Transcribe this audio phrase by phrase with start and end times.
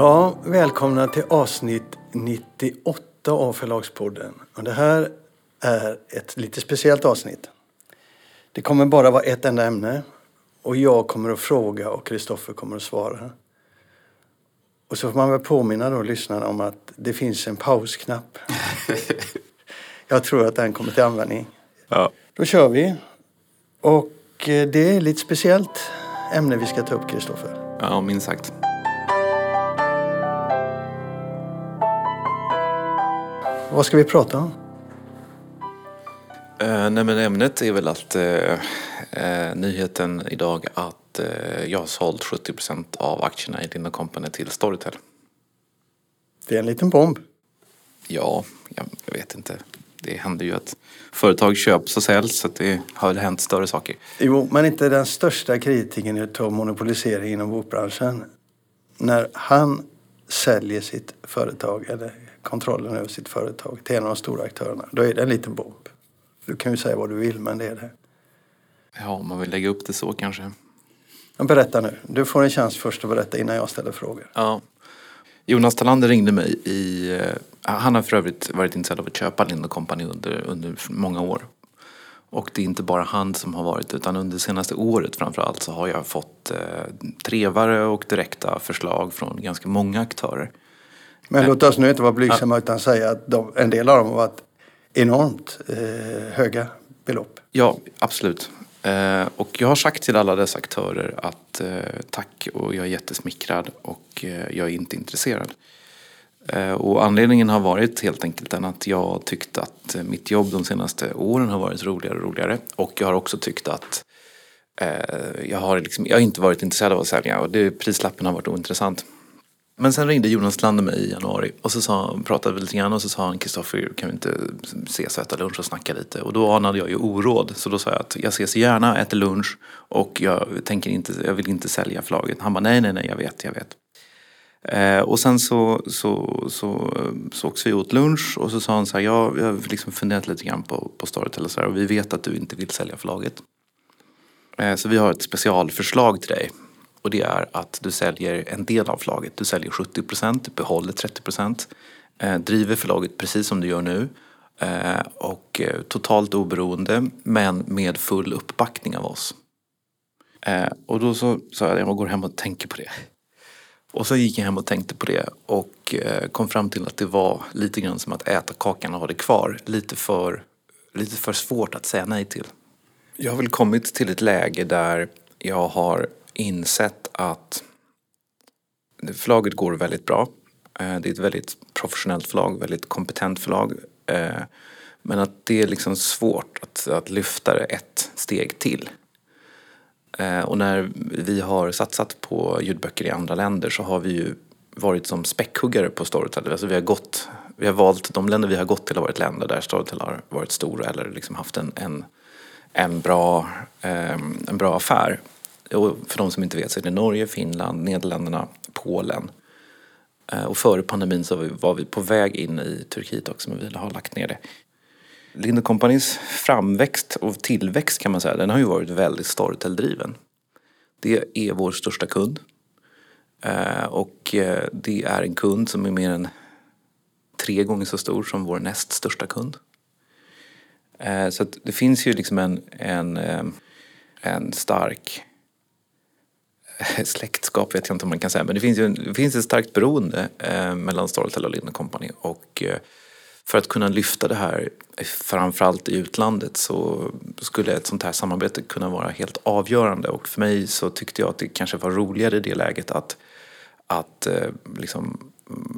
[0.00, 3.02] Ja, välkomna till avsnitt 98
[3.32, 4.34] av Förlagspodden.
[4.54, 5.12] Och det här
[5.60, 7.50] är ett lite speciellt avsnitt.
[8.52, 10.02] Det kommer bara vara ett enda ämne
[10.62, 13.30] och jag kommer att fråga och Kristoffer kommer att svara.
[14.88, 18.38] Och så får man väl påminna då lyssnarna om att det finns en pausknapp.
[20.08, 21.46] jag tror att den kommer till användning.
[21.88, 22.10] Ja.
[22.34, 22.94] Då kör vi.
[23.80, 25.90] Och eh, det är ett lite speciellt
[26.34, 27.76] ämne vi ska ta upp, Kristoffer.
[27.80, 28.52] Ja, minst sagt.
[33.72, 34.52] Vad ska vi prata om?
[36.58, 38.52] Eh, nej men ämnet är väl att eh,
[39.10, 44.50] eh, nyheten idag att eh, jag har sålt 70% av aktierna i Linda Company till
[44.50, 44.92] Storytel.
[46.48, 47.18] Det är en liten bomb.
[48.08, 49.56] Ja, jag, jag vet inte.
[50.02, 50.76] Det händer ju att
[51.12, 53.96] företag köps och säljs så det har väl hänt större saker.
[54.18, 58.24] Jo, men inte den största kritiken av monopolisering inom bokbranschen.
[58.98, 59.86] När han
[60.28, 65.02] säljer sitt företag eller kontrollen över sitt företag till en av de stora aktörerna, då
[65.02, 65.88] är det en liten bomb.
[66.44, 67.90] Du kan ju säga vad du vill, men det är det.
[69.00, 70.50] Ja, om man vill lägga upp det så kanske.
[71.36, 71.96] Men berätta nu.
[72.06, 74.30] Du får en chans först att berätta innan jag ställer frågor.
[74.34, 74.60] Ja.
[75.46, 77.10] Jonas Talander ringde mig i...
[77.12, 77.26] eh,
[77.62, 81.46] Han har för övrigt varit intresserad av att köpa Lind Company under, under många år.
[82.30, 85.62] Och det är inte bara han som har varit utan under det senaste året framförallt
[85.62, 86.58] så har jag fått eh,
[87.24, 90.50] trevare och direkta förslag från ganska många aktörer.
[91.32, 94.06] Men låt oss nu inte vara blygsamma utan säga att de, en del av dem
[94.06, 94.42] har varit
[94.94, 96.66] enormt eh, höga
[97.04, 97.40] belopp.
[97.52, 98.50] Ja, absolut.
[98.82, 101.68] Eh, och jag har sagt till alla dessa aktörer att eh,
[102.10, 105.52] tack och jag är jättesmickrad och eh, jag är inte intresserad.
[106.48, 110.50] Eh, och anledningen har varit helt enkelt den att jag tyckt att eh, mitt jobb
[110.52, 112.58] de senaste åren har varit roligare och roligare.
[112.76, 114.04] Och jag har också tyckt att
[115.44, 118.32] jag, har liksom, jag har inte varit intresserad av att sälja och det, prislappen har
[118.32, 119.04] varit ointressant.
[119.82, 122.92] Men sen ringde Jonas Lander mig i januari och så sa, pratade vi lite grann
[122.92, 124.34] och så sa han Kristoffer kan vi inte
[124.86, 126.22] ses och äta lunch och snacka lite?
[126.22, 129.16] Och då anade jag ju oråd så då sa jag att jag ses gärna, äter
[129.16, 132.38] lunch och jag, tänker inte, jag vill inte sälja förlaget.
[132.40, 133.76] Han bara nej, nej, nej, jag vet, jag vet.
[134.62, 136.94] Eh, och sen så, så, så
[137.32, 140.28] sågs vi åt lunch och så sa han så här, jag, jag har liksom funderat
[140.28, 142.70] lite grann på, på Storytel och så här, och vi vet att du inte vill
[142.70, 143.34] sälja förlaget.
[144.58, 146.50] Eh, så vi har ett specialförslag till dig.
[147.02, 149.36] Och det är att du säljer en del av förlaget.
[149.36, 151.68] Du säljer 70 procent, behåller 30 procent.
[152.18, 154.08] Eh, driver förlaget precis som du gör nu.
[154.58, 159.34] Eh, och eh, totalt oberoende men med full uppbackning av oss.
[160.40, 162.90] Eh, och då så sa jag, jag går hem och tänker på det.
[163.92, 166.96] Och så gick jag hem och tänkte på det och eh, kom fram till att
[166.96, 169.58] det var lite grann som att äta kakan och ha det kvar.
[169.64, 170.44] Lite för,
[170.94, 172.46] lite för svårt att säga nej till.
[173.16, 175.08] Jag har väl kommit till ett läge där
[175.38, 176.08] jag har
[176.40, 177.62] insett att
[179.14, 180.28] förlaget går väldigt bra.
[180.80, 183.72] Eh, det är ett väldigt professionellt förlag, väldigt kompetent förlag.
[184.06, 184.42] Eh,
[185.02, 188.90] men att det är liksom svårt att, att lyfta det ett steg till.
[190.18, 194.34] Eh, och när vi har satsat på ljudböcker i andra länder så har vi ju
[194.76, 196.50] varit som späckhuggare på Storytel.
[196.50, 199.18] Alltså vi har gått, vi har valt, de länder vi har gått till har varit
[199.18, 202.04] länder där Storytel har varit stora eller liksom haft en, en,
[202.72, 203.48] en, bra,
[203.80, 205.20] en bra affär.
[205.74, 209.30] Och för de som inte vet så är det Norge, Finland, Nederländerna, Polen.
[210.32, 213.76] Eh, och före pandemin så var vi, på väg in i Turkiet också men vi
[213.76, 214.38] har lagt ner det.
[215.32, 220.14] Lind Companys framväxt och tillväxt kan man säga, den har ju varit väldigt Storytel-driven.
[221.00, 222.40] Det är vår största kund.
[223.42, 226.28] Eh, och eh, det är en kund som är mer än
[227.44, 229.56] tre gånger så stor som vår näst största kund.
[231.30, 233.18] Så att det finns ju liksom en, en,
[234.20, 235.24] en stark
[237.04, 239.44] släktskap vet jag inte om man kan säga, men det finns ju det finns ett
[239.44, 242.10] starkt beroende eh, mellan Storytel och Lind Company.
[242.20, 242.78] Och eh,
[243.44, 244.68] för att kunna lyfta det här,
[245.04, 250.08] framförallt i utlandet, så skulle ett sånt här samarbete kunna vara helt avgörande.
[250.08, 253.16] Och för mig så tyckte jag att det kanske var roligare i det läget att,
[253.86, 255.32] att eh, liksom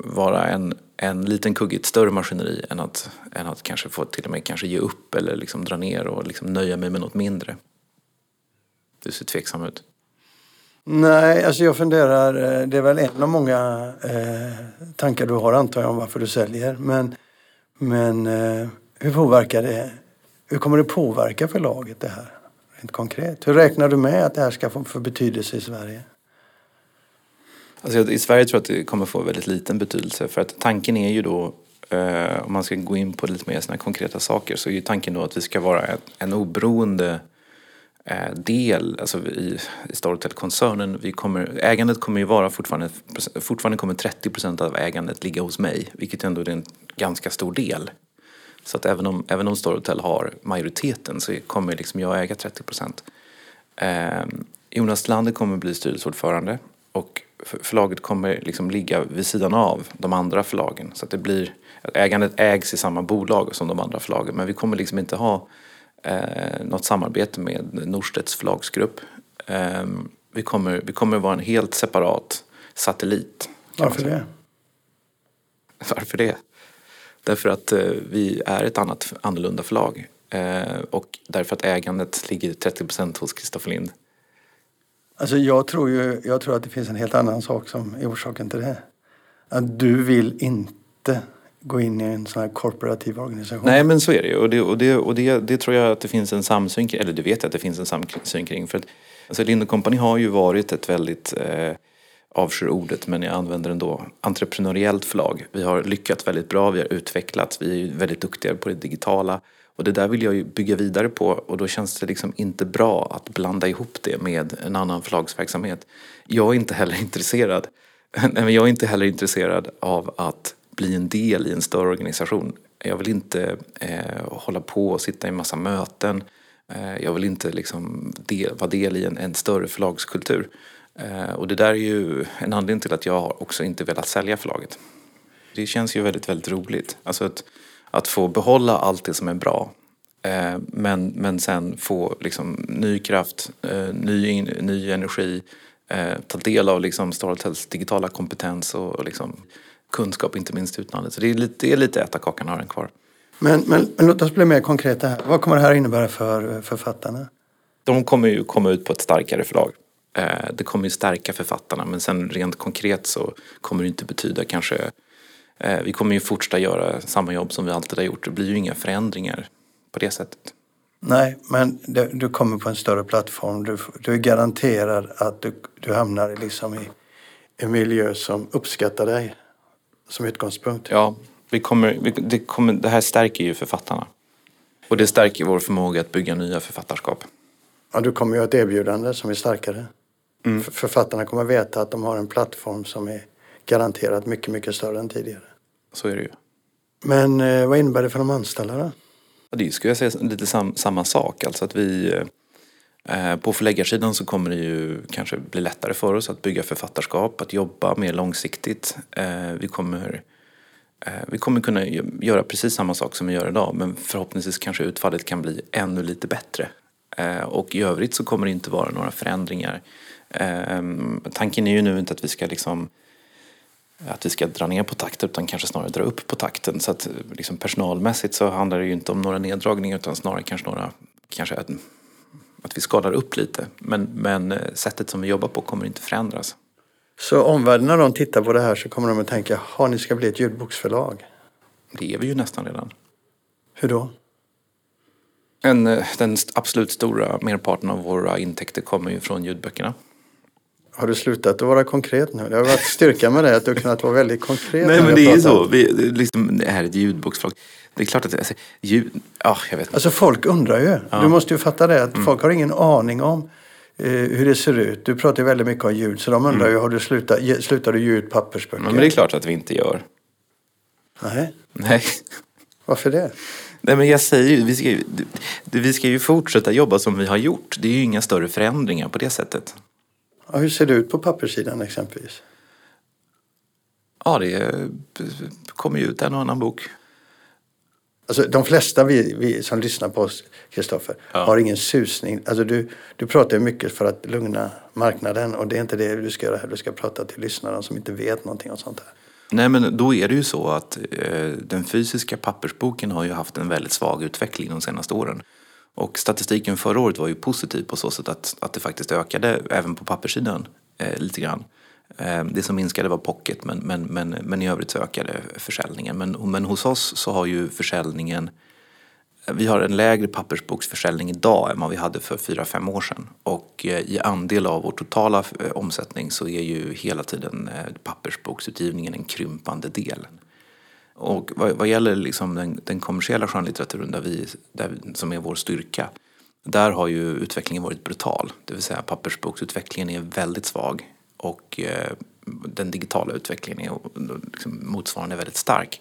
[0.05, 4.05] vara en, en liten kugge i ett större maskineri än att, än att kanske få
[4.05, 7.01] till och med kanske ge upp eller liksom dra ner och liksom nöja mig med
[7.01, 7.57] något mindre.
[9.03, 9.85] Du ser tveksam ut.
[10.85, 15.53] Nej, alltså jag funderar, eh, det är väl en av många eh, tankar du har
[15.53, 16.77] antar jag om varför du säljer.
[16.77, 17.15] Men,
[17.79, 18.69] men eh,
[18.99, 19.91] hur påverkar det,
[20.47, 22.27] hur kommer det påverka förlaget det här?
[22.77, 23.49] Rent konkret.
[23.49, 26.01] Hur räknar du med att det här ska få för betydelse i Sverige?
[27.81, 30.97] Alltså, I Sverige tror jag att det kommer få väldigt liten betydelse för att tanken
[30.97, 31.55] är ju då,
[31.89, 34.81] eh, om man ska gå in på lite mer såna konkreta saker, så är ju
[34.81, 37.21] tanken då att vi ska vara en, en oberoende
[38.05, 39.59] Eh, del alltså i,
[39.89, 40.99] i Storytel-koncernen.
[41.03, 42.89] Vi kommer, ägandet kommer ju vara fortfarande,
[43.41, 46.65] fortfarande kommer 30 procent av ägandet ligga hos mig, vilket ändå är en
[46.97, 47.91] ganska stor del.
[48.65, 52.63] Så att även om, även om Storytel har majoriteten så kommer liksom jag äga 30
[52.63, 53.05] procent.
[53.77, 54.25] Eh,
[54.71, 56.59] Jonas Lander kommer bli styrelseordförande
[56.93, 60.91] och förlaget kommer liksom ligga vid sidan av de andra förlagen.
[60.95, 61.55] Så att det blir,
[61.95, 65.47] ägandet ägs i samma bolag som de andra förlagen men vi kommer liksom inte ha
[66.03, 69.01] eh, något samarbete med Norstedts förlagsgrupp.
[69.47, 69.87] Eh,
[70.33, 72.45] vi, kommer, vi kommer vara en helt separat
[72.75, 73.49] satellit.
[73.79, 74.25] Varför det?
[75.97, 76.37] Varför det?
[77.25, 80.09] Därför att eh, vi är ett annat annorlunda förlag.
[80.31, 83.91] Eh, och därför att ägandet ligger 30 procent hos Kristoffer Lind.
[85.17, 88.13] Alltså jag tror ju jag tror att det finns en helt annan sak som är
[88.13, 88.77] orsaken till det.
[89.49, 91.21] Att du vill inte
[91.63, 93.65] gå in i en sån här korporativ organisation.
[93.65, 95.93] Nej men så är det ju och, det, och, det, och det, det tror jag
[95.93, 98.47] att det finns en samsyn kring, eller det vet jag att det finns en samsyn
[98.47, 98.67] kring.
[98.67, 98.85] För att,
[99.29, 101.73] alltså Lind Company har ju varit ett väldigt eh,
[102.35, 105.47] avskyr ordet men jag använder det ändå, entreprenöriellt förlag.
[105.53, 109.41] Vi har lyckats väldigt bra, vi har utvecklats, vi är väldigt duktiga på det digitala.
[109.77, 112.65] Och det där vill jag ju bygga vidare på och då känns det liksom inte
[112.65, 115.87] bra att blanda ihop det med en annan förlagsverksamhet.
[116.27, 117.67] Jag är inte heller intresserad,
[118.17, 121.89] nej men jag är inte heller intresserad av att bli en del i en större
[121.89, 122.53] organisation.
[122.79, 126.25] Jag vill inte eh, hålla på och sitta i en massa möten.
[126.73, 130.49] Eh, jag vill inte liksom del, vara del i en, en större förlagskultur.
[130.95, 134.37] Eh, och det där är ju en anledning till att jag också inte velat sälja
[134.37, 134.79] förlaget.
[135.55, 136.97] Det känns ju väldigt, väldigt roligt.
[137.03, 137.45] Alltså att,
[137.91, 139.71] att få behålla allt det som är bra.
[140.23, 145.43] Eh, men, men sen få liksom ny kraft, eh, ny, ny energi,
[145.89, 149.37] eh, ta del av liksom Storytels digitala kompetens och, och liksom
[149.93, 151.13] kunskap, inte minst utlandet.
[151.13, 152.91] Så det är lite, det är lite äta kakan och ha den kvar.
[153.39, 155.21] Men, men, men låt oss bli mer konkreta här.
[155.27, 157.27] Vad kommer det här innebära för författarna?
[157.85, 159.73] De kommer ju komma ut på ett starkare förlag.
[160.17, 164.45] Eh, det kommer ju stärka författarna men sen rent konkret så kommer det inte betyda
[164.45, 164.91] kanske
[165.59, 168.25] eh, vi kommer ju fortsätta göra samma jobb som vi alltid har gjort.
[168.25, 169.49] Det blir ju inga förändringar
[169.93, 170.39] på det sättet.
[171.01, 173.65] Nej, men du, du kommer på en större plattform.
[173.65, 176.89] Du, du är garanterad att du, du hamnar liksom i
[177.57, 179.35] en miljö som uppskattar dig
[180.13, 180.89] som utgångspunkt.
[180.91, 181.15] Ja,
[181.51, 184.07] vi kommer, vi, det, kommer, det här stärker ju författarna.
[184.89, 187.25] Och det stärker vår förmåga att bygga nya författarskap.
[187.93, 189.85] Ja, du kommer ju ha ett erbjudande som är starkare.
[190.45, 190.63] Mm.
[190.63, 193.25] Författarna kommer veta att de har en plattform som är
[193.67, 195.43] garanterat mycket, mycket större än tidigare.
[195.93, 196.29] Så är det ju.
[197.05, 198.91] Men eh, vad innebär det för de anställda då?
[199.57, 201.45] Det skulle jag säga lite sam, samma sak.
[201.45, 202.23] Alltså att vi, eh,
[203.05, 207.41] Eh, på förläggarsidan så kommer det ju kanske bli lättare för oss att bygga författarskap,
[207.41, 208.97] att jobba mer långsiktigt.
[209.11, 210.23] Eh, vi kommer
[211.01, 211.87] eh, vi kommer kunna
[212.21, 216.03] göra precis samma sak som vi gör idag men förhoppningsvis kanske utfallet kan bli ännu
[216.03, 216.69] lite bättre.
[217.45, 219.81] Och i övrigt så kommer det inte vara några förändringar
[221.33, 222.89] tanken är ju nu inte att vi ska liksom
[224.09, 226.81] att vi ska dra ner på takten utan kanske snarare dra upp på takten.
[226.81, 230.71] Så att liksom personalmässigt så handlar det ju inte om några neddragningar utan snarare kanske
[230.71, 230.93] några,
[231.29, 231.55] kanske
[232.63, 233.67] att, vi skalar upp lite.
[233.79, 236.57] Men, men eh, sättet som vi jobbar på kommer inte förändras.
[237.21, 239.99] Så omvärlden när de tittar på det här så kommer de att tänka, har ni
[239.99, 241.25] ska bli ett ljudboksförlag?
[241.99, 242.93] Det är vi ju nästan redan.
[243.75, 244.11] Hur då?
[245.63, 249.95] En, eh, den absolut stora merparten av våra intäkter kommer ju från ljudböckerna.
[250.95, 252.49] Har du slutat att vara konkret nu?
[252.49, 254.87] Det har varit styrka med det att du har kunnat vara väldigt konkret.
[254.87, 255.65] Nej men det är ju så.
[255.65, 257.55] Vi, liksom, det här är ett ljudboksförlag.
[257.95, 259.11] Det är klart att alltså, ljud,
[259.45, 260.99] ja, jag vet Alltså folk undrar ju.
[261.11, 261.21] Ja.
[261.23, 262.25] Du måste ju fatta det att mm.
[262.25, 263.51] folk har ingen aning om
[263.97, 265.05] eh, hur det ser ut.
[265.05, 266.73] Du pratar ju väldigt mycket om ljud så de undrar mm.
[266.73, 268.85] ju, har du slutat, slutar du ge ut pappersböcker?
[268.85, 270.03] Men det är klart att vi inte gör.
[271.21, 271.55] Nej.
[271.73, 272.03] Nej.
[272.85, 273.31] Varför det?
[273.81, 275.05] Nej men jag säger ju, vi ska ju,
[275.65, 277.77] vi ska ju fortsätta jobba som vi har gjort.
[277.81, 279.75] Det är ju inga större förändringar på det sättet.
[280.53, 282.43] Ja, hur ser det ut på papperssidan exempelvis?
[284.25, 284.73] Ja, det
[285.67, 286.83] kommer ju ut en och annan bok.
[288.27, 291.45] Alltså, de flesta vi, vi som lyssnar på oss, Kristoffer, ja.
[291.45, 292.41] har ingen susning.
[292.47, 296.17] Alltså, du, du pratar ju mycket för att lugna marknaden och det är inte det
[296.17, 296.69] du ska göra här.
[296.69, 299.13] Du ska prata till lyssnarna som inte vet någonting om sånt här.
[299.51, 303.59] Nej, men då är det ju så att eh, den fysiska pappersboken har ju haft
[303.59, 305.43] en väldigt svag utveckling de senaste åren.
[305.95, 309.63] Och statistiken förra året var ju positiv på så sätt att, att det faktiskt ökade
[309.71, 310.67] även på papperssidan
[310.99, 311.65] eh, lite grann.
[312.19, 316.19] Eh, det som minskade var pocket men, men, men, men i övrigt så ökade försäljningen.
[316.19, 318.51] Men, men hos oss så har ju försäljningen
[319.47, 323.29] eh, vi har en lägre pappersboksförsäljning idag än vad vi hade för 4-5 år sedan.
[323.43, 327.71] Och eh, i andel av vår totala eh, omsättning så är ju hela tiden
[328.05, 330.27] pappersboksutgivningen en krympande del.
[331.23, 335.55] Och vad, vad gäller liksom den, den kommersiella skönlitteraturen där vi, där, som är vår
[335.55, 336.11] styrka
[336.65, 338.53] Där har ju utvecklingen varit brutal.
[338.65, 342.13] Det vill säga pappersboksutvecklingen är väldigt svag och eh,
[342.67, 343.99] den digitala utvecklingen är
[344.53, 346.01] liksom motsvarande väldigt stark.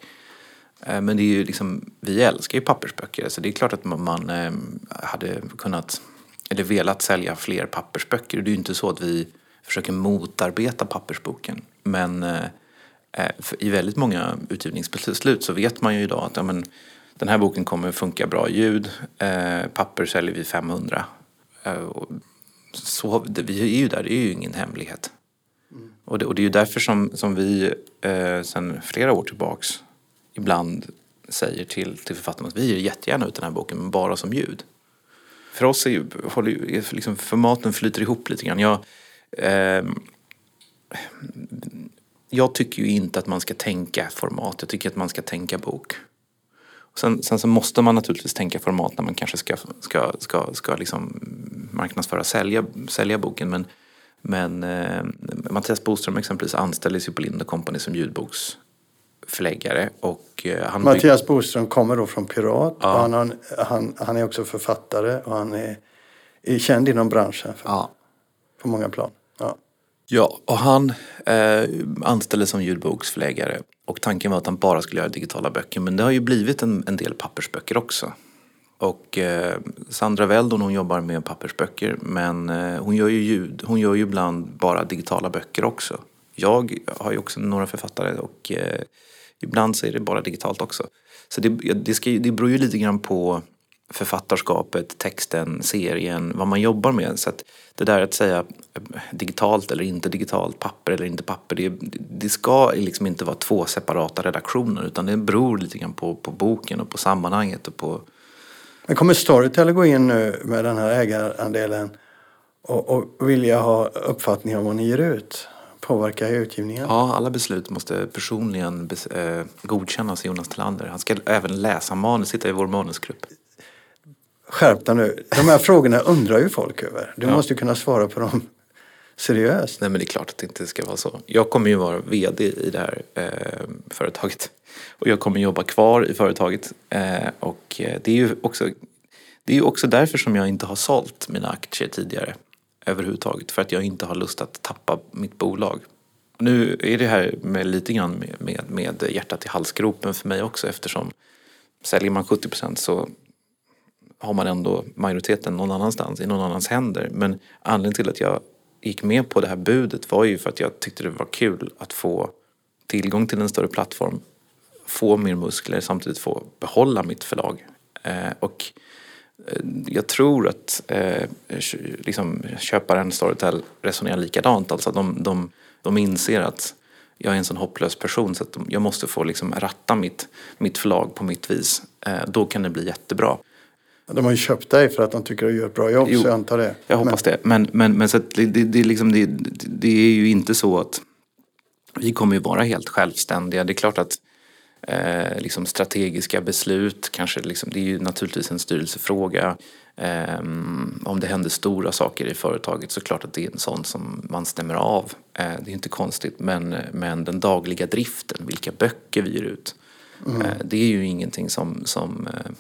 [0.81, 3.85] Eh, men det är ju liksom, vi älskar ju pappersböcker så det är klart att
[3.85, 4.51] man eh,
[4.89, 6.01] hade kunnat
[6.49, 8.41] eller velat sälja fler pappersböcker.
[8.41, 9.27] Det är ju inte så att vi
[9.63, 11.61] försöker motarbeta pappersboken.
[11.83, 12.45] Men eh,
[13.11, 16.65] Eh, i väldigt många utgivningsbeslut så vet man ju idag att ja, men,
[17.13, 18.89] den här boken kommer funka bra i ljud.
[19.17, 21.05] Eh, papper säljer vi 500.
[21.63, 21.89] Eh,
[22.73, 25.11] så, vi är ju där, det är ju ingen hemlighet.
[25.71, 25.91] Mm.
[26.05, 29.83] Och, det, och det är ju därför som, som vi eh, sedan flera år tillbaks
[30.33, 30.85] ibland
[31.29, 34.33] säger till, till författarna att vi ger jättegärna ut den här boken men bara som
[34.33, 34.63] ljud.
[35.53, 38.59] För oss är ju, håller ju, liksom formaten flyter ihop lite grann.
[38.59, 38.85] Jag,
[39.31, 39.83] eh,
[42.33, 45.57] jag tycker ju inte att man ska tänka format, jag tycker att man ska tänka
[45.57, 45.95] bok.
[46.95, 50.75] Sen, sen, så måste man naturligtvis tänka format när man kanske ska, ska, ska, ska
[50.75, 51.19] liksom
[51.71, 53.49] marknadsföra, sälja, sälja boken.
[53.49, 53.65] Men,
[54.21, 55.03] men eh,
[55.49, 59.89] Mattias Boström exempelvis anställdes ju på Lind Company som ljudboksförläggare.
[59.99, 62.77] Och, eh, han Mattias Boström kommer då från Pirat.
[62.81, 62.93] Ja.
[62.93, 65.77] Och han, han, han är också författare och han är,
[66.43, 67.91] är känd inom branschen för, ja.
[68.61, 69.11] på många plan.
[69.39, 69.57] Ja.
[70.13, 70.93] Ja, och han
[71.25, 71.63] eh,
[72.01, 76.03] anställdes som ljudboksförläggare och tanken var att han bara skulle göra digitala böcker men det
[76.03, 78.13] har ju blivit en, en del pappersböcker också.
[78.77, 79.57] Och eh,
[79.89, 84.01] Sandra Veldon hon jobbar med pappersböcker men eh, hon gör ju ljud, hon gör ju
[84.01, 86.01] ibland bara digitala böcker också.
[86.35, 88.81] Jag har ju också några författare och eh,
[89.41, 90.87] ibland så är det bara digitalt också.
[91.29, 93.41] Så det, det, ska, det beror ju lite grann på
[93.93, 97.19] författarskapet, texten, serien, vad man jobbar med.
[97.19, 97.43] Så att
[97.75, 98.45] det där att säga
[99.11, 101.73] digitalt eller inte digitalt, papper eller inte papper, det,
[102.09, 106.31] det ska liksom inte vara två separata redaktioner utan det beror lite grann på, på
[106.31, 108.01] boken och på sammanhanget och på
[108.85, 111.89] men kommer Storytel gå in nu med den här ägarandelen
[112.61, 115.47] och, och vilja ha uppfattning om vad ni ger ut?
[115.79, 116.85] Påverka utgivningen?
[116.89, 120.85] Ja, alla beslut måste personligen eh, godkännas av Jonas Tillander.
[120.85, 123.25] Han ska även läsa manus, sitta i vår manusgrupp.
[124.51, 125.23] Skärp dig nu.
[125.29, 127.13] De här frågorna undrar ju folk över.
[127.17, 127.33] Du ja.
[127.33, 128.41] måste kunna svara på dem
[129.15, 129.81] seriöst.
[129.81, 131.19] Nej men det är klart att det inte ska vara så.
[131.25, 134.49] Jag kommer ju vara VD i det här eh, företaget.
[134.89, 136.73] Och jag kommer jobba kvar i företaget.
[136.89, 138.69] Eh, och eh, det är ju också,
[139.43, 142.35] det är också därför som jag inte har sålt mina aktier tidigare.
[142.85, 143.51] Överhuvudtaget.
[143.51, 145.79] För att jag inte har lust att tappa mitt bolag.
[146.39, 150.41] Nu är det här med lite grann med, med, med hjärtat i halsgropen för mig
[150.41, 151.11] också eftersom
[151.83, 153.09] säljer man 70 procent så
[154.21, 157.09] har man ändå majoriteten någon annanstans, i någon annans händer.
[157.11, 158.39] Men anledningen till att jag
[158.81, 161.69] gick med på det här budet var ju för att jag tyckte det var kul
[161.77, 162.29] att få
[162.87, 164.21] tillgång till en större plattform,
[164.85, 167.65] få mer muskler, samtidigt få behålla mitt förlag.
[168.03, 168.65] Eh, och
[169.47, 171.29] eh, jag tror att eh,
[171.99, 174.71] liksom, köparen Storytel resonerar likadant.
[174.71, 175.51] Alltså de, de,
[175.81, 176.75] de inser att
[177.17, 180.77] jag är en sån hopplös person så att jag måste få liksom ratta mitt, mitt
[180.77, 181.81] förlag på mitt vis.
[182.05, 183.37] Eh, då kan det bli jättebra.
[184.13, 186.07] De har ju köpt dig för att de tycker att du gör ett bra jobb,
[186.11, 186.75] jo, så jag antar det.
[186.87, 187.33] Jag hoppas men.
[187.33, 187.39] det.
[187.43, 189.25] Men, men, men så det, det, liksom, det,
[189.65, 191.01] det är ju inte så att
[191.99, 193.63] vi kommer ju vara helt självständiga.
[193.63, 194.15] Det är klart att
[194.87, 199.57] eh, liksom strategiska beslut, kanske liksom, det är ju naturligtvis en styrelsefråga.
[199.95, 200.39] Eh,
[201.05, 204.27] om det händer stora saker i företaget så klart att det är en sån som
[204.29, 205.13] man stämmer av.
[205.33, 209.75] Eh, det är inte konstigt men, men den dagliga driften, vilka böcker vi ger ut.
[210.27, 210.41] Mm.
[210.41, 212.51] Eh, det är ju ingenting som, som eh,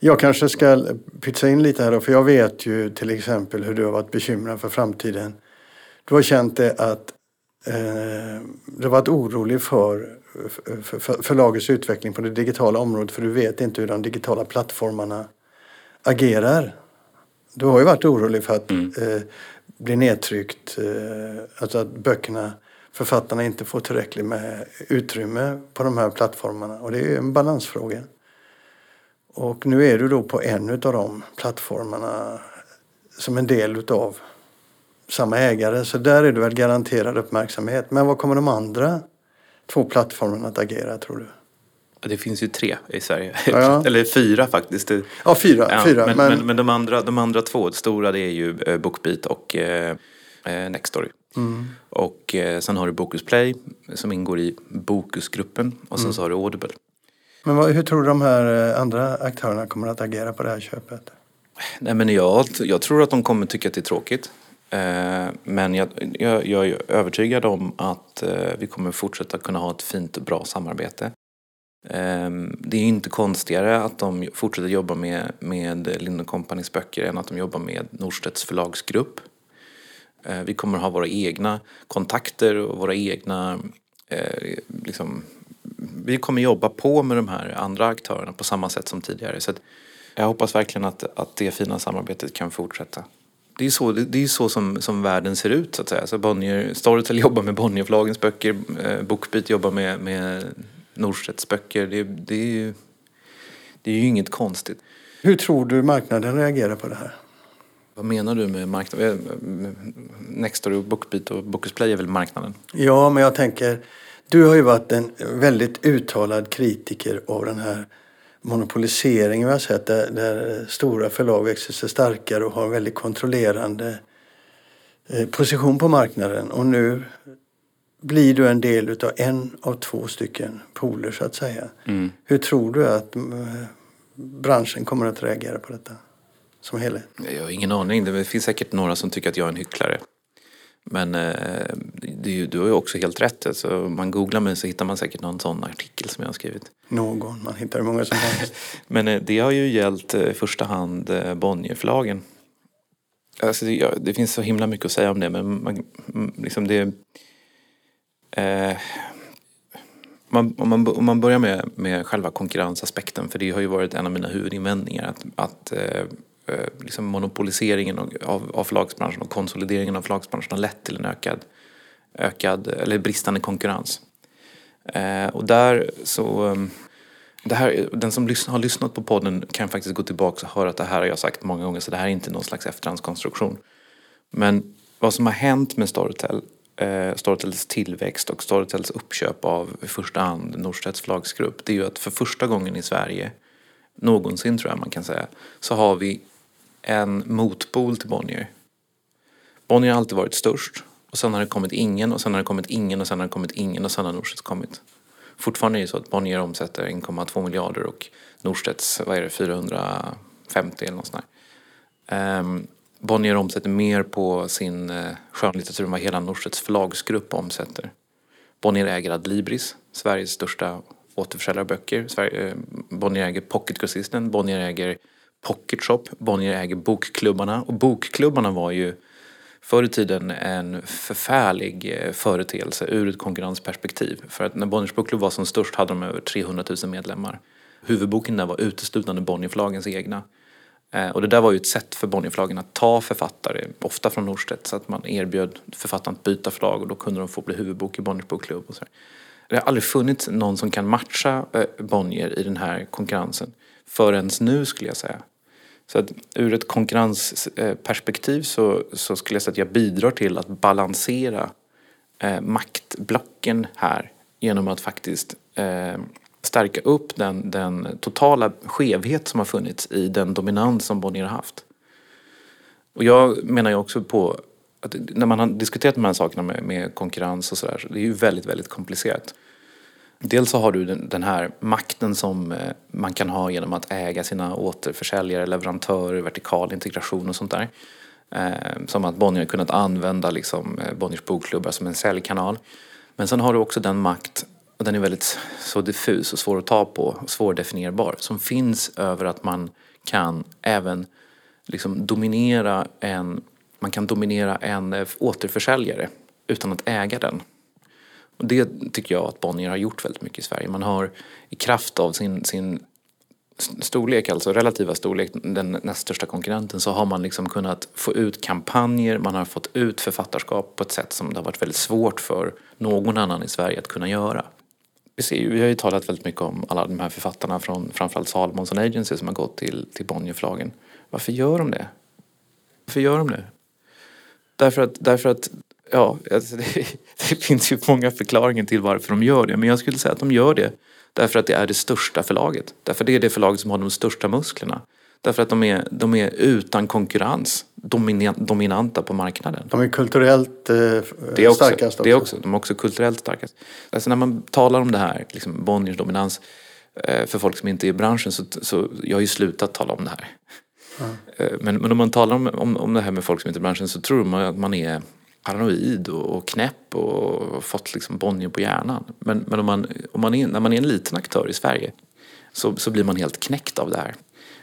[0.00, 0.86] jag kanske ska
[1.20, 4.10] pytsa in lite här då, för jag vet ju till exempel hur du har varit
[4.10, 5.34] bekymrad för framtiden.
[6.04, 7.12] Du har känt det att
[7.66, 10.18] eh, du har varit orolig för,
[10.82, 14.44] för, för förlagets utveckling på det digitala området för du vet inte hur de digitala
[14.44, 15.24] plattformarna
[16.02, 16.74] agerar.
[17.54, 18.92] Du har ju varit orolig för att mm.
[18.98, 19.22] eh,
[19.78, 22.52] bli nedtryckt, eh, alltså att böckerna,
[22.92, 28.00] författarna inte får tillräckligt med utrymme på de här plattformarna och det är en balansfråga.
[29.34, 32.40] Och nu är du då på en av de plattformarna
[33.18, 34.16] som en del utav
[35.08, 35.84] samma ägare.
[35.84, 37.90] Så där är du väl garanterad uppmärksamhet.
[37.90, 39.00] Men vad kommer de andra
[39.72, 41.26] två plattformarna att agera tror du?
[42.08, 43.36] Det finns ju tre i Sverige.
[43.46, 43.82] Ja.
[43.86, 44.90] Eller fyra faktiskt.
[45.24, 45.66] Ja, fyra.
[45.70, 48.58] Ja, fyra men, men, men, men, de, andra, de andra två stora det är ju
[48.66, 49.96] eh, Bookbeat och eh,
[50.44, 51.08] eh, Nextory.
[51.36, 51.66] Mm.
[51.88, 53.54] Och eh, sen har du Bokus Play
[53.94, 56.12] som ingår i Bokusgruppen och sen mm.
[56.12, 56.70] så har du Audible.
[57.46, 60.48] Men vad, hur tror du de här eh, andra aktörerna kommer att agera på det
[60.48, 61.10] här köpet?
[61.78, 64.30] Nej, men jag, jag tror att de kommer tycka att det är tråkigt.
[64.70, 69.70] Eh, men jag, jag, jag, är övertygad om att eh, vi kommer fortsätta kunna ha
[69.70, 71.10] ett fint och bra samarbete.
[71.88, 77.18] Ehm, det är inte konstigare att de fortsätter jobba med, med Lind Companys böcker än
[77.18, 79.20] att de jobbar med Norstedts förlagsgrupp.
[80.44, 83.58] Vi kommer ha våra egna kontakter och våra egna...
[84.08, 85.24] Eh, liksom,
[86.04, 89.40] vi kommer jobba på med de här andra aktörerna på samma sätt som tidigare.
[89.40, 89.52] Så
[90.14, 93.04] jag hoppas verkligen att, att det fina samarbetet kan fortsätta.
[93.58, 96.06] Det är så, det är så som, som världen ser ut så att säga.
[96.06, 100.44] Så Bonnier, Storytel jobbar med Bonnierförlagens böcker, eh, Bookbeat jobbar med, med
[100.94, 101.86] Norstedts böcker.
[101.86, 102.74] Det, det, är ju,
[103.82, 104.78] det är ju inget konstigt.
[105.22, 107.14] Hur tror du marknaden reagerar på det här?
[107.94, 109.76] Vad menar du med marknaden?
[110.28, 112.54] Nextory Bookbeat och Bookus Play är väl marknaden?
[112.72, 113.78] Ja, men jag tänker,
[114.34, 117.86] du har ju varit en väldigt uttalad kritiker av den här
[118.42, 122.94] monopoliseringen vi har sett där, där stora förlag växer sig starkare och har en väldigt
[122.94, 123.98] kontrollerande
[125.08, 126.50] eh, position på marknaden.
[126.50, 127.02] Och nu
[128.00, 131.68] blir du en del utav en av två stycken pooler så att säga.
[131.84, 132.12] Mm.
[132.24, 133.22] Hur tror du att eh,
[134.14, 135.92] branschen kommer att reagera på detta
[136.60, 137.08] som helhet?
[137.36, 138.04] Jag har ingen aning.
[138.04, 139.98] Det finns säkert några som tycker att jag är en hycklare.
[140.84, 143.46] Men eh, det, du har ju också helt rätt.
[143.46, 146.70] Alltså, man googlar mig så hittar man säkert någon sån artikel som jag har skrivit.
[146.88, 148.54] Någon, man hittar hur många som helst.
[148.86, 152.22] Men eh, det har ju gällt i första hand Bonnierförlagen.
[153.42, 155.84] Alltså, det, det, finns så himla mycket att säga om det men man,
[156.36, 156.92] liksom det
[158.36, 158.76] Eh,
[160.28, 163.94] man, om, man, om man börjar med, med själva konkurrensaspekten, för det har ju varit
[163.94, 166.04] en av mina huvudinvändningar att, att eh, eh
[166.46, 171.44] Eh, liksom monopoliseringen av, av förlagsbranschen och konsolideringen av förlagsbranschen har lett till en ökad,
[172.18, 174.00] ökad eller bristande konkurrens.
[174.84, 176.70] Eh, och där så ehm,
[177.44, 180.76] det här, den som har lyssnat på podden kan faktiskt gå tillbaka och höra att
[180.76, 183.58] det här har jag sagt många gånger så det här är inte någon slags efterhandskonstruktion.
[184.30, 186.42] Men vad som har hänt med Storytel
[186.76, 191.86] eh, Storytels tillväxt och Storytels uppköp av i första hand Norstedts förlagsgrupp det är ju
[191.86, 193.32] att för första gången i Sverige,
[193.94, 195.26] någonsin tror jag man kan säga,
[195.60, 196.20] så har vi
[196.86, 198.50] en motpol till Bonnier.
[199.68, 202.44] Bonnier har alltid varit störst och sen har det kommit ingen och sen har det
[202.44, 204.80] kommit ingen och sen har det kommit ingen och sen har Norstedts kommit.
[205.36, 208.06] Fortfarande är det så att Bonnier omsätter 1,2 miljarder och
[208.42, 211.24] Norstedts, vad är det, 450 eller något sånt
[212.06, 212.38] där.
[212.38, 212.66] Um,
[212.98, 217.90] Bonnier omsätter mer på sin uh, skönlitteratur än vad hela Norstedts förlagsgrupp omsätter.
[218.60, 220.82] Bonnier äger Adlibris, Sveriges största
[221.14, 222.20] återförsäljare av böcker.
[222.34, 222.54] Eh,
[222.90, 224.98] Bonnier äger Pocketgrossisten, Bonnier äger
[225.44, 227.62] Pocket Shop, Bonnier äger Bokklubbarna.
[227.62, 228.94] Och Bokklubbarna var ju
[229.60, 234.24] förr i tiden en förfärlig eh, företeelse ur ett konkurrensperspektiv.
[234.28, 237.40] För att när Bonniers bokklubb var som störst hade de över 300 000 medlemmar.
[237.86, 240.22] Huvudboken där var uteslutande Bonnierförlagens egna.
[240.90, 244.26] Eh, och det där var ju ett sätt för Bonnierförlagen att ta författare, ofta från
[244.26, 247.54] Norstedt, så att man erbjöd författaren att byta förlag och då kunde de få bli
[247.56, 248.64] huvudbok i Bonniers bokklubb.
[248.66, 248.84] Och så.
[249.48, 253.52] Det har aldrig funnits någon som kan matcha eh, Bonnier i den här konkurrensen
[253.86, 255.22] förrän nu skulle jag säga.
[255.86, 260.48] Så att ur ett konkurrensperspektiv så, så skulle jag säga att jag bidrar till att
[260.48, 261.50] balansera
[262.18, 265.96] eh, maktblocken här genom att faktiskt eh,
[266.42, 271.36] stärka upp den, den totala skevhet som har funnits i den dominans som Bonnier har
[271.36, 271.64] haft.
[272.94, 274.40] Och jag menar ju också på
[274.80, 277.98] att när man har diskuterat de här sakerna med, med konkurrens och sådär, så det
[277.98, 279.34] är ju väldigt, väldigt komplicerat.
[280.18, 284.24] Dels så har du den, här makten som eh, man kan ha genom att äga
[284.24, 287.68] sina återförsäljare, leverantörer, vertikal integration och sånt där.
[288.30, 292.58] Eh, som att Bonnier har kunnat använda liksom, eh, Bonniers bokklubbar som en säljkanal.
[293.16, 294.46] Men sen har du också den makt
[294.76, 298.14] och den är väldigt så diffus och svår att ta på och svårdefinierbar.
[298.18, 299.70] Som finns över att man
[300.04, 301.06] kan även
[301.66, 303.40] liksom dominera en,
[303.78, 306.08] man kan dominera en återförsäljare
[306.46, 307.40] utan att äga den.
[308.36, 310.68] Och det tycker jag att Bonnier har gjort väldigt mycket i Sverige.
[310.68, 311.10] Man har
[311.50, 312.84] i kraft av sin, sin
[313.80, 318.40] storlek, alltså relativa storlek, den näst största konkurrenten, så har man liksom kunnat få ut
[318.40, 322.20] kampanjer, man har fått ut författarskap på ett sätt som det har varit väldigt svårt
[322.20, 324.44] för någon annan i Sverige att kunna göra
[325.16, 327.90] vi, ser ju, vi har ju talat väldigt mycket om alla de här författarna från
[327.92, 330.72] framförallt Salmonson Agency som har gått till, till Bonnierförlagen.
[331.10, 331.88] Varför gör de det?
[332.86, 333.44] Varför gör de det?
[334.56, 335.50] Därför att, därför att
[335.94, 336.86] ja, alltså det,
[337.28, 339.56] det finns ju många förklaringar till varför de gör det.
[339.56, 340.72] Men jag skulle säga att de gör det
[341.12, 342.74] därför att det är det största förlaget.
[342.82, 344.80] Därför det är det förlaget som har de största musklerna.
[345.20, 347.64] Därför att de är, de är utan konkurrens
[348.36, 349.68] dominanta på marknaden.
[349.70, 352.02] De är kulturellt eh, det är också, starkast också.
[352.02, 352.36] Det är också.
[352.42, 353.54] De är också kulturellt starkast.
[353.90, 356.40] Alltså när man talar om det här, liksom Bonniers dominans,
[357.04, 359.92] eh, för folk som inte är i branschen så, så jag har ju slutat tala
[359.92, 360.36] om det här.
[361.00, 361.58] Mm.
[361.60, 363.60] Men, men om man talar om, om, om det här med folk som inte är
[363.60, 365.02] i branschen så tror man att man är
[365.44, 369.04] paranoid och, och knäpp och fått liksom Bonnier på hjärnan.
[369.18, 371.92] Men, men om man, om man är, när man är en liten aktör i Sverige
[372.52, 374.14] så, så blir man helt knäckt av det här.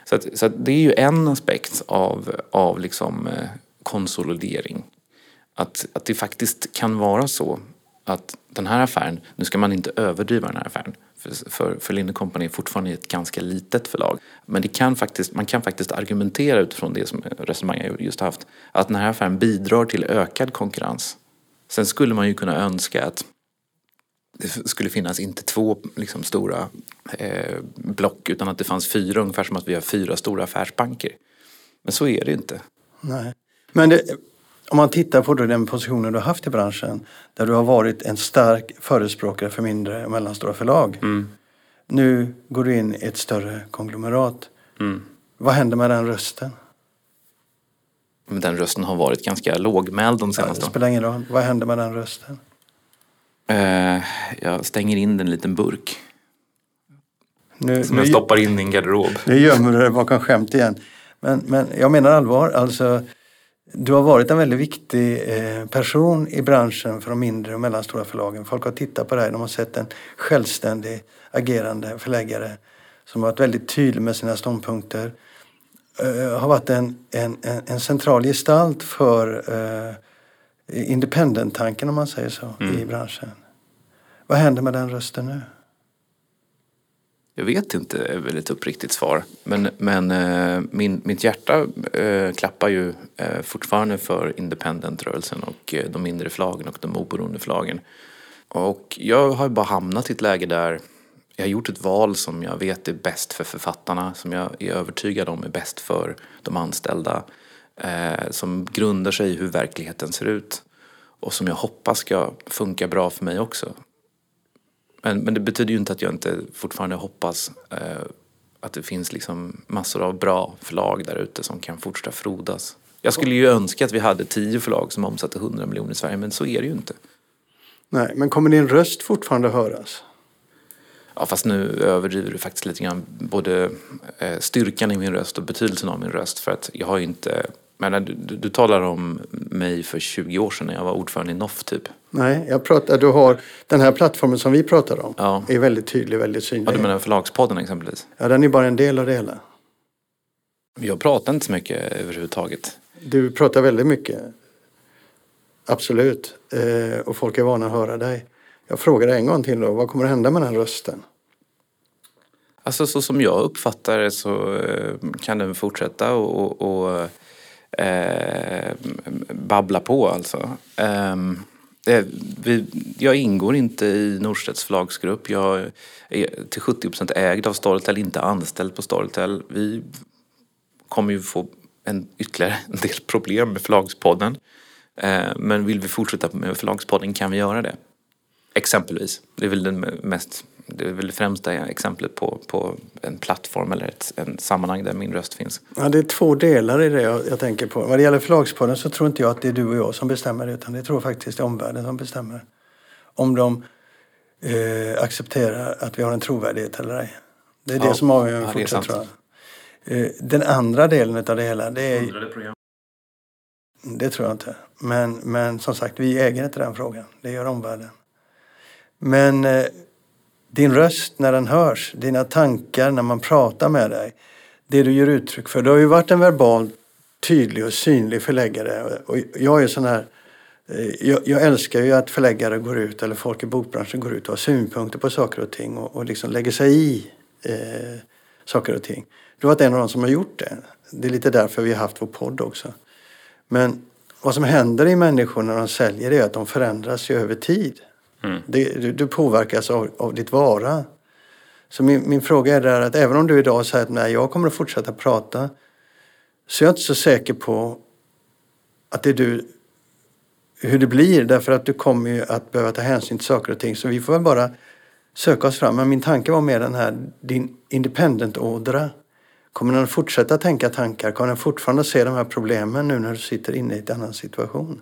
[0.09, 3.47] Så, att, så att det är ju en aspekt av, av liksom, eh,
[3.83, 4.83] konsolidering.
[5.55, 7.59] Att, att det faktiskt kan vara så
[8.03, 11.93] att den här affären, nu ska man inte överdriva den här affären, för, för, för
[11.93, 14.19] Linde Company är fortfarande ett ganska litet förlag.
[14.45, 18.47] Men det kan faktiskt, man kan faktiskt argumentera utifrån det som resonemang jag just haft,
[18.71, 21.17] att den här affären bidrar till ökad konkurrens.
[21.69, 23.25] Sen skulle man ju kunna önska att
[24.37, 26.69] det skulle finnas inte två liksom, stora
[27.17, 31.11] eh, block utan att det fanns fyra, ungefär som att vi har fyra stora affärsbanker.
[31.83, 32.61] Men så är det inte.
[33.01, 33.33] Nej.
[33.71, 34.01] Men det,
[34.71, 38.01] om man tittar på den positionen du har haft i branschen där du har varit
[38.01, 40.97] en stark förespråkare för mindre och mellanstora förlag.
[41.01, 41.29] Mm.
[41.87, 44.49] Nu går du in i ett större konglomerat.
[44.79, 45.01] Mm.
[45.37, 46.51] Vad händer med den rösten?
[48.29, 50.59] Den rösten har varit ganska lågmäld de senaste åren.
[50.59, 51.25] Det spelar ingen roll.
[51.29, 52.39] Vad händer med den rösten?
[53.51, 54.03] Uh,
[54.41, 55.97] jag stänger in den i en liten burk.
[57.57, 59.11] Nu, som nu, jag stoppar in i en garderob.
[59.25, 60.75] Nu gömmer du dig bakom skämt igen.
[61.19, 62.49] Men, men jag menar allvar.
[62.49, 63.03] Alltså,
[63.73, 68.03] du har varit en väldigt viktig eh, person i branschen för de mindre och mellanstora
[68.03, 68.45] förlagen.
[68.45, 72.51] Folk har tittat på dig, de har sett en självständig agerande förläggare
[73.05, 75.13] som har varit väldigt tydlig med sina ståndpunkter.
[76.03, 79.93] Uh, har varit en, en, en, central gestalt för uh,
[80.67, 82.79] independent-tanken om man säger så mm.
[82.79, 83.29] i branschen.
[84.27, 85.41] Vad händer med den rösten nu?
[87.35, 89.23] Jag vet inte, är väl ett uppriktigt svar.
[89.43, 95.89] Men, men eh, min, mitt hjärta eh, klappar ju eh, fortfarande för independent-rörelsen och eh,
[95.89, 97.79] de mindre förlagen och de oberoende förlagen.
[98.47, 100.79] Och jag har bara hamnat i ett läge där
[101.35, 104.71] jag har gjort ett val som jag vet är bäst för författarna, som jag är
[104.71, 107.23] övertygad om är bäst för de anställda.
[107.75, 110.63] Eh, som grundar sig i hur verkligheten ser ut
[111.19, 113.73] och som jag hoppas ska funka bra för mig också.
[115.01, 117.77] Men, men det betyder ju inte att jag inte fortfarande hoppas eh,
[118.59, 122.77] att det finns liksom massor av bra förlag där ute som kan fortsätta frodas.
[123.01, 126.17] Jag skulle ju önska att vi hade tio förlag som omsatte 100 miljoner i Sverige,
[126.17, 126.93] men så är det ju inte.
[127.89, 130.03] Nej, men kommer din röst fortfarande höras?
[131.15, 133.69] Ja, fast nu överdriver du faktiskt lite grann både
[134.17, 136.39] eh, styrkan i min röst och betydelsen av min röst.
[136.39, 137.45] För att jag har ju inte
[137.81, 141.31] men du, du, du talar om mig för 20 år sedan när jag var ordförande
[141.31, 141.83] i NOF typ.
[142.09, 145.13] Nej, jag pratar, du har den här plattformen som vi pratar om.
[145.17, 145.43] Ja.
[145.47, 146.67] är väldigt tydlig, väldigt synlig.
[146.67, 148.07] Ja, du menar Förlagspodden exempelvis?
[148.17, 149.39] Ja, den är bara en del av det hela.
[150.79, 152.77] Jag pratar inte så mycket överhuvudtaget.
[152.99, 154.19] Du pratar väldigt mycket.
[155.65, 156.35] Absolut.
[156.53, 158.25] Eh, och folk är vana att höra dig.
[158.67, 161.03] Jag frågar dig en gång till då, vad kommer att hända med den rösten?
[162.63, 167.09] Alltså så som jag uppfattar det så eh, kan den fortsätta och, och
[167.81, 168.73] eh,
[169.29, 170.49] babbla på alltså.
[170.75, 171.39] Ehm,
[171.87, 172.05] eh,
[172.43, 172.65] vi,
[172.97, 175.29] jag ingår inte i Norstedts förlagsgrupp.
[175.29, 175.71] Jag
[176.09, 179.43] är till 70 procent ägd av Storytel, inte anställd på Storytel.
[179.49, 179.83] Vi
[180.87, 181.47] kommer ju få
[181.83, 184.37] en, ytterligare en del problem med Förlagspodden.
[184.95, 187.75] Eh, men vill vi fortsätta med Förlagspodden kan vi göra det.
[188.53, 189.21] Exempelvis.
[189.35, 193.71] Det är väl den mest det är väl det främsta exemplet på, på en plattform
[193.71, 195.61] eller ett en sammanhang där min röst finns.
[195.75, 197.81] Ja, det är två delar i det jag, jag tänker på.
[197.81, 200.07] Vad det gäller Förlagspodden så tror inte jag att det är du och jag som
[200.07, 202.45] bestämmer utan det tror faktiskt det är omvärlden som bestämmer.
[203.15, 203.63] Om de
[204.41, 207.13] eh, accepterar att vi har en trovärdighet eller ej.
[207.63, 209.07] Det är ja, det som avgör ja, fortsatt tror jag.
[209.97, 212.31] Eh, den andra delen av det hela det är...
[213.83, 214.55] Det tror jag inte.
[214.79, 217.05] Men, men som sagt, vi äger inte den frågan.
[217.21, 217.89] Det gör omvärlden.
[218.97, 219.65] Men eh,
[220.51, 224.13] din röst när den hörs, dina tankar när man pratar med dig,
[224.67, 225.61] det du ger uttryck för.
[225.61, 226.69] Du har ju varit en verbal,
[227.27, 228.97] tydlig och synlig förläggare.
[229.05, 230.05] Och jag är sån här
[230.67, 234.27] eh, jag, jag, älskar ju att förläggare går ut, eller folk i bokbranschen går ut
[234.27, 237.11] och har synpunkter på saker och ting och, och liksom lägger sig i
[237.43, 237.99] eh,
[238.45, 239.05] saker och ting.
[239.39, 240.57] Du har varit en av de som har gjort det.
[240.91, 242.73] Det är lite därför vi har haft vår podd också.
[243.47, 243.85] Men
[244.21, 247.81] vad som händer i människor när de säljer är att de förändras ju över tid.
[248.23, 248.41] Mm.
[248.45, 250.83] Det, du, du, påverkas av, av ditt vara.
[251.69, 254.31] Så min, min fråga är där att även om du idag säger att nej, jag
[254.31, 255.49] kommer att fortsätta prata
[256.47, 257.77] så jag är jag inte så säker på
[258.89, 259.47] att det är du,
[260.61, 263.59] hur det blir därför att du kommer ju att behöva ta hänsyn till saker och
[263.59, 263.75] ting.
[263.75, 264.49] Så vi får väl bara
[265.13, 265.75] söka oss fram.
[265.75, 268.89] Men min tanke var mer den här, din independent-ådra.
[269.53, 271.11] Kommer den att fortsätta tänka tankar?
[271.11, 274.13] Kommer den fortfarande se de här problemen nu när du sitter inne i en annan
[274.13, 274.81] situation?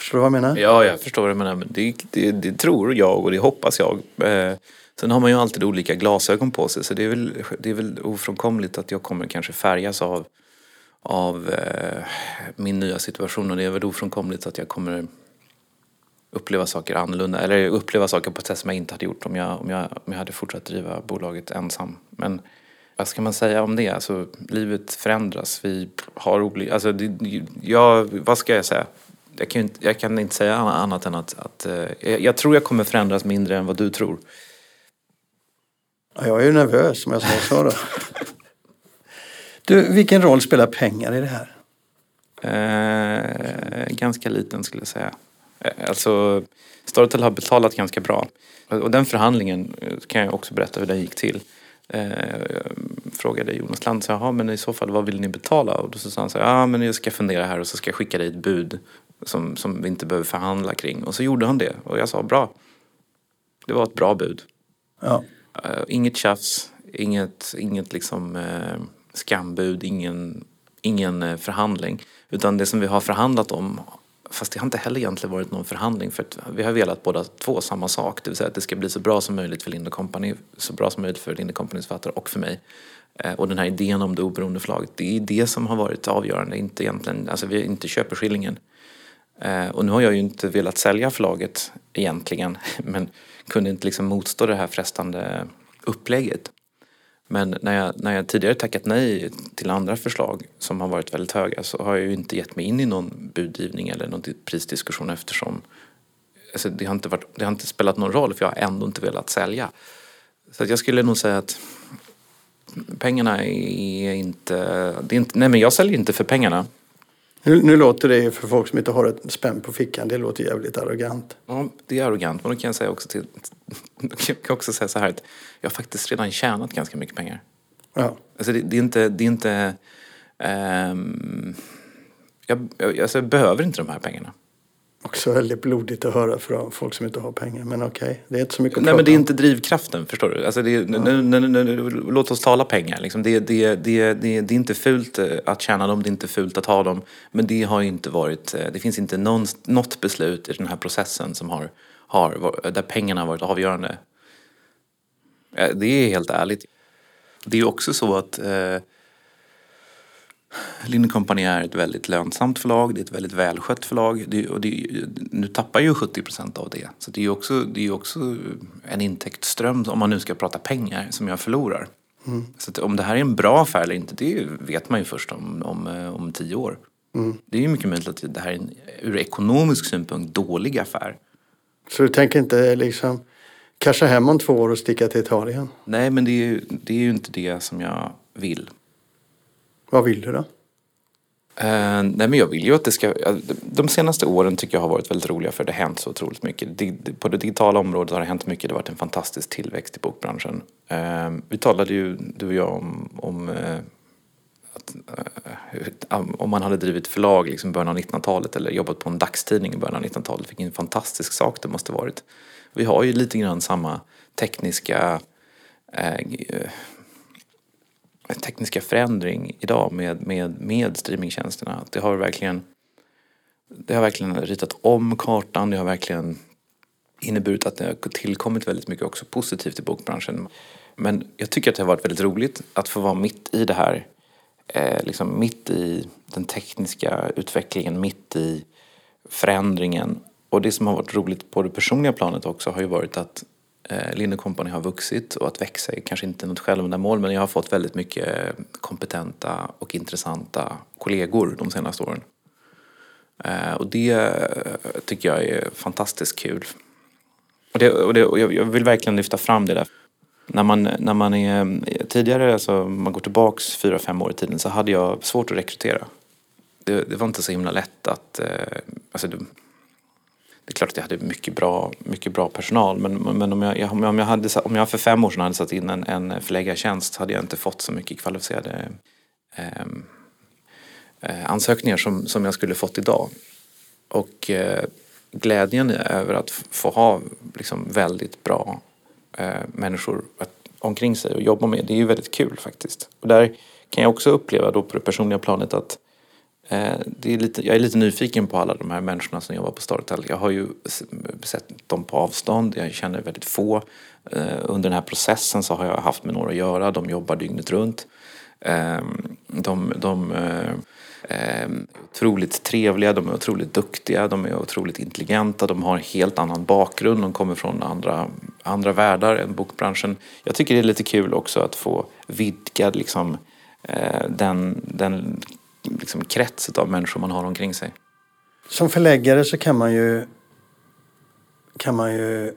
[0.00, 0.56] Förstår du vad jag menar?
[0.56, 1.64] Ja, jag förstår vad du menar.
[1.68, 3.98] Det, det, det tror jag och det hoppas jag.
[4.28, 4.54] Eh,
[5.00, 7.74] sen har man ju alltid olika glasögon på sig så det är väl, det är
[7.74, 10.26] väl ofrånkomligt att jag kommer kanske färgas av,
[11.02, 12.02] av eh,
[12.56, 15.06] min nya situation och det är väl ofrånkomligt att jag kommer
[16.30, 19.36] uppleva saker annorlunda eller uppleva saker på ett sätt som jag inte hade gjort om
[19.36, 21.96] jag, om jag, om jag hade fortsatt driva bolaget ensam.
[22.10, 22.40] Men
[22.96, 23.88] vad ska man säga om det?
[23.88, 25.60] Alltså, livet förändras.
[25.64, 26.74] Vi har olika...
[26.74, 28.86] Alltså, det, jag, vad ska jag säga?
[29.40, 32.64] Jag kan, inte, jag kan inte säga annat än att, att uh, jag, tror jag
[32.64, 34.18] kommer förändras mindre än vad du tror.
[36.14, 37.72] Ja, jag är ju nervös som jag sa då.
[39.64, 41.56] Du, vilken roll spelar pengar i det här?
[42.42, 45.14] Eh, ganska liten skulle jag säga.
[45.60, 46.42] Eh, alltså,
[46.84, 48.26] Storytel har betalat ganska bra.
[48.68, 51.40] Och den förhandlingen eh, kan jag också berätta hur den gick till.
[51.88, 52.10] Eh,
[53.12, 55.74] frågade Jonas Land, så, men i så fall vad vill ni betala?
[55.74, 57.88] Och då sa han så här, ja men jag ska fundera här och så ska
[57.88, 58.78] jag skicka dig ett bud
[59.22, 61.04] som, som vi inte behöver förhandla kring.
[61.04, 62.52] Och så gjorde han det och jag sa bra.
[63.66, 64.42] Det var ett bra bud.
[65.00, 65.24] Ja.
[65.64, 70.44] Uh, inget tjafs, inget, inget liksom uh, skambud, ingen,
[70.80, 72.02] ingen uh, förhandling.
[72.30, 73.80] Utan det som vi har förhandlat om
[74.32, 77.60] Fast det har inte heller egentligen varit någon förhandling för vi har velat båda två
[77.60, 78.24] samma sak.
[78.24, 80.72] Det vill säga att det ska bli så bra som möjligt för Linde Company, så
[80.72, 82.60] bra som möjligt för Linde Companys författare och för mig.
[83.36, 86.58] Och den här idén om det oberoende förlaget, det är det som har varit avgörande.
[86.58, 88.54] Inte egentligen, alltså vi inte köper skillingen.
[88.54, 88.58] Eh,
[89.40, 93.10] Eh, och nu har jag ju inte velat sälja förlaget egentligen, men
[93.48, 95.46] kunde inte liksom motstå det här frestande
[95.82, 96.50] upplägget.
[97.28, 101.32] Men när jag, när jag tidigare tackat nej till andra förslag som har varit väldigt
[101.32, 105.10] höga så har jag ju inte gett mig in i någon budgivning eller någon prisdiskussion
[105.10, 105.62] eftersom
[106.52, 108.86] alltså det, har inte varit, det har inte spelat någon roll för jag har ändå
[108.86, 109.70] inte velat sälja.
[110.52, 111.58] Så jag skulle nog säga att
[112.98, 114.56] pengarna är inte,
[115.02, 115.38] det är inte...
[115.38, 116.66] Nej men jag säljer inte för pengarna.
[117.42, 120.44] Nu, nu, låter det för folk som inte har ett spänn på fickan, det låter
[120.44, 121.36] jävligt arrogant.
[121.46, 122.44] Ja, det är arrogant.
[122.44, 123.26] Men då kan jag säga också, till,
[124.28, 125.22] jag kan också säga så här att
[125.60, 127.42] jag har faktiskt redan tjänat ganska mycket pengar.
[127.94, 128.16] Ja.
[128.36, 129.08] Alltså det, det är inte...
[129.08, 129.74] Det är inte
[130.38, 131.54] um,
[132.46, 134.32] jag, alltså jag behöver inte de här pengarna.
[135.10, 137.64] Också väldigt blodigt att höra från folk som inte har pengar.
[137.64, 140.06] Men okej, okay, det är inte så mycket att Nej men det är inte drivkraften,
[140.06, 140.46] förstår du?
[140.46, 140.84] Alltså det, ja.
[140.84, 143.00] nu, nu, nu, låt oss tala pengar.
[143.00, 143.22] Liksom.
[143.22, 146.28] Det, det, det, det, det är inte fult eh, att tjäna dem, det är inte
[146.28, 147.02] fult att ha dem.
[147.32, 150.76] Men det har inte varit, eh, det finns inte någon, något beslut i den här
[150.76, 151.70] processen som har,
[152.06, 153.98] har, där pengarna har varit avgörande.
[155.56, 156.64] Eh, det är helt ärligt.
[157.44, 158.76] Det är också så att eh,
[160.86, 164.60] Linde Company är ett väldigt lönsamt förlag, det är ett väldigt välskött förlag det, och
[164.60, 164.86] det,
[165.16, 166.88] nu tappar ju 70 procent av det.
[166.98, 168.36] Så det är ju också, det är också
[168.84, 171.88] en intäktsström, om man nu ska prata pengar, som jag förlorar.
[172.26, 172.46] Mm.
[172.58, 175.32] Så om det här är en bra affär eller inte, det vet man ju först
[175.32, 176.78] om, om, eh, om tio år.
[177.14, 177.38] Mm.
[177.46, 178.70] Det är ju mycket möjligt att det här är en
[179.02, 181.16] ur ekonomisk synpunkt dålig affär.
[181.90, 183.20] Så du tänker inte liksom
[183.78, 185.68] casha hem om två år och sticka till Italien?
[185.84, 188.70] Nej, men det är ju, det är ju inte det som jag vill.
[189.90, 190.38] Vad vill du då?
[190.38, 193.14] Uh, nej men jag vill ju att det ska...
[193.62, 196.42] De senaste åren tycker jag har varit väldigt roliga för det har hänt så otroligt
[196.42, 196.68] mycket.
[197.20, 198.68] På det digitala området har det hänt mycket.
[198.68, 200.62] Det har varit en fantastisk tillväxt i bokbranschen.
[200.92, 203.78] Uh, vi talade ju, du och jag, om, om uh,
[206.38, 209.74] om man hade drivit förlag liksom i början av 1900-talet eller jobbat på en dagstidning
[209.74, 210.50] i början av 1900-talet.
[210.50, 212.22] Vilken fantastisk sak det måste varit.
[212.72, 214.00] Vi har ju lite grann samma
[214.34, 215.20] tekniska
[218.34, 221.84] tekniska förändring idag med, med, med streamingtjänsterna.
[221.90, 222.62] Det har verkligen
[223.76, 225.70] det har verkligen ritat om kartan.
[225.70, 226.38] Det har verkligen
[227.20, 230.48] inneburit att det har tillkommit väldigt mycket också positivt i bokbranschen.
[230.96, 233.74] Men jag tycker att det har varit väldigt roligt att få vara mitt i det
[233.74, 234.06] här.
[234.66, 238.64] Eh, liksom mitt i den tekniska utvecklingen, mitt i
[239.28, 240.20] förändringen.
[240.48, 243.44] Och det som har varit roligt på det personliga planet också har ju varit att
[243.90, 247.40] Eh, Linde Company har vuxit och att växa är kanske inte något självändamål men jag
[247.40, 252.20] har fått väldigt mycket kompetenta och intressanta kollegor de senaste åren.
[253.44, 256.64] Eh, och det eh, tycker jag är fantastiskt kul.
[257.72, 259.88] Och, det, och, det, och jag vill verkligen lyfta fram det där.
[260.46, 264.58] När man, när man är tidigare, alltså man går tillbaks fyra, fem år i tiden
[264.58, 266.06] så hade jag svårt att rekrytera.
[266.84, 268.40] Det, det var inte så himla lätt att,
[269.12, 269.28] alltså
[270.64, 273.92] det är klart att jag hade mycket bra, mycket bra personal men, men om, jag,
[273.92, 277.16] om, jag hade, om jag för fem år sedan hade satt in en, en förläggartjänst
[277.16, 278.88] hade jag inte fått så mycket kvalificerade
[279.54, 280.04] ehm,
[281.20, 283.28] eh, ansökningar som, som jag skulle fått idag.
[284.08, 284.84] Och eh,
[285.32, 287.20] glädjen över att få ha
[287.54, 288.80] liksom, väldigt bra
[289.38, 293.08] eh, människor att, omkring sig och jobba med, det är ju väldigt kul faktiskt.
[293.20, 293.54] Och där
[293.90, 296.09] kan jag också uppleva då på det personliga planet att Eh,
[296.70, 299.70] Eh, det är lite, jag är lite nyfiken på alla de här människorna som jobbar
[299.70, 300.24] på Storytel.
[300.28, 300.66] Jag har ju
[301.42, 303.82] sett dem på avstånd, jag känner väldigt få.
[304.30, 307.36] Eh, under den här processen så har jag haft med några att göra, de jobbar
[307.36, 308.06] dygnet runt.
[308.60, 310.68] Ehm, de, de eh,
[311.28, 316.02] ehm, är otroligt trevliga, de är otroligt duktiga, de är otroligt intelligenta, de har en
[316.02, 318.26] helt annan bakgrund, de kommer från andra,
[318.62, 320.16] andra världar än bokbranschen.
[320.44, 323.38] Jag tycker det är lite kul också att få vidga liksom,
[324.28, 325.40] den, den
[325.82, 327.94] liksom, krets av människor man har omkring sig.
[328.68, 330.26] Som förläggare så kan man ju,
[331.76, 332.54] kan man ju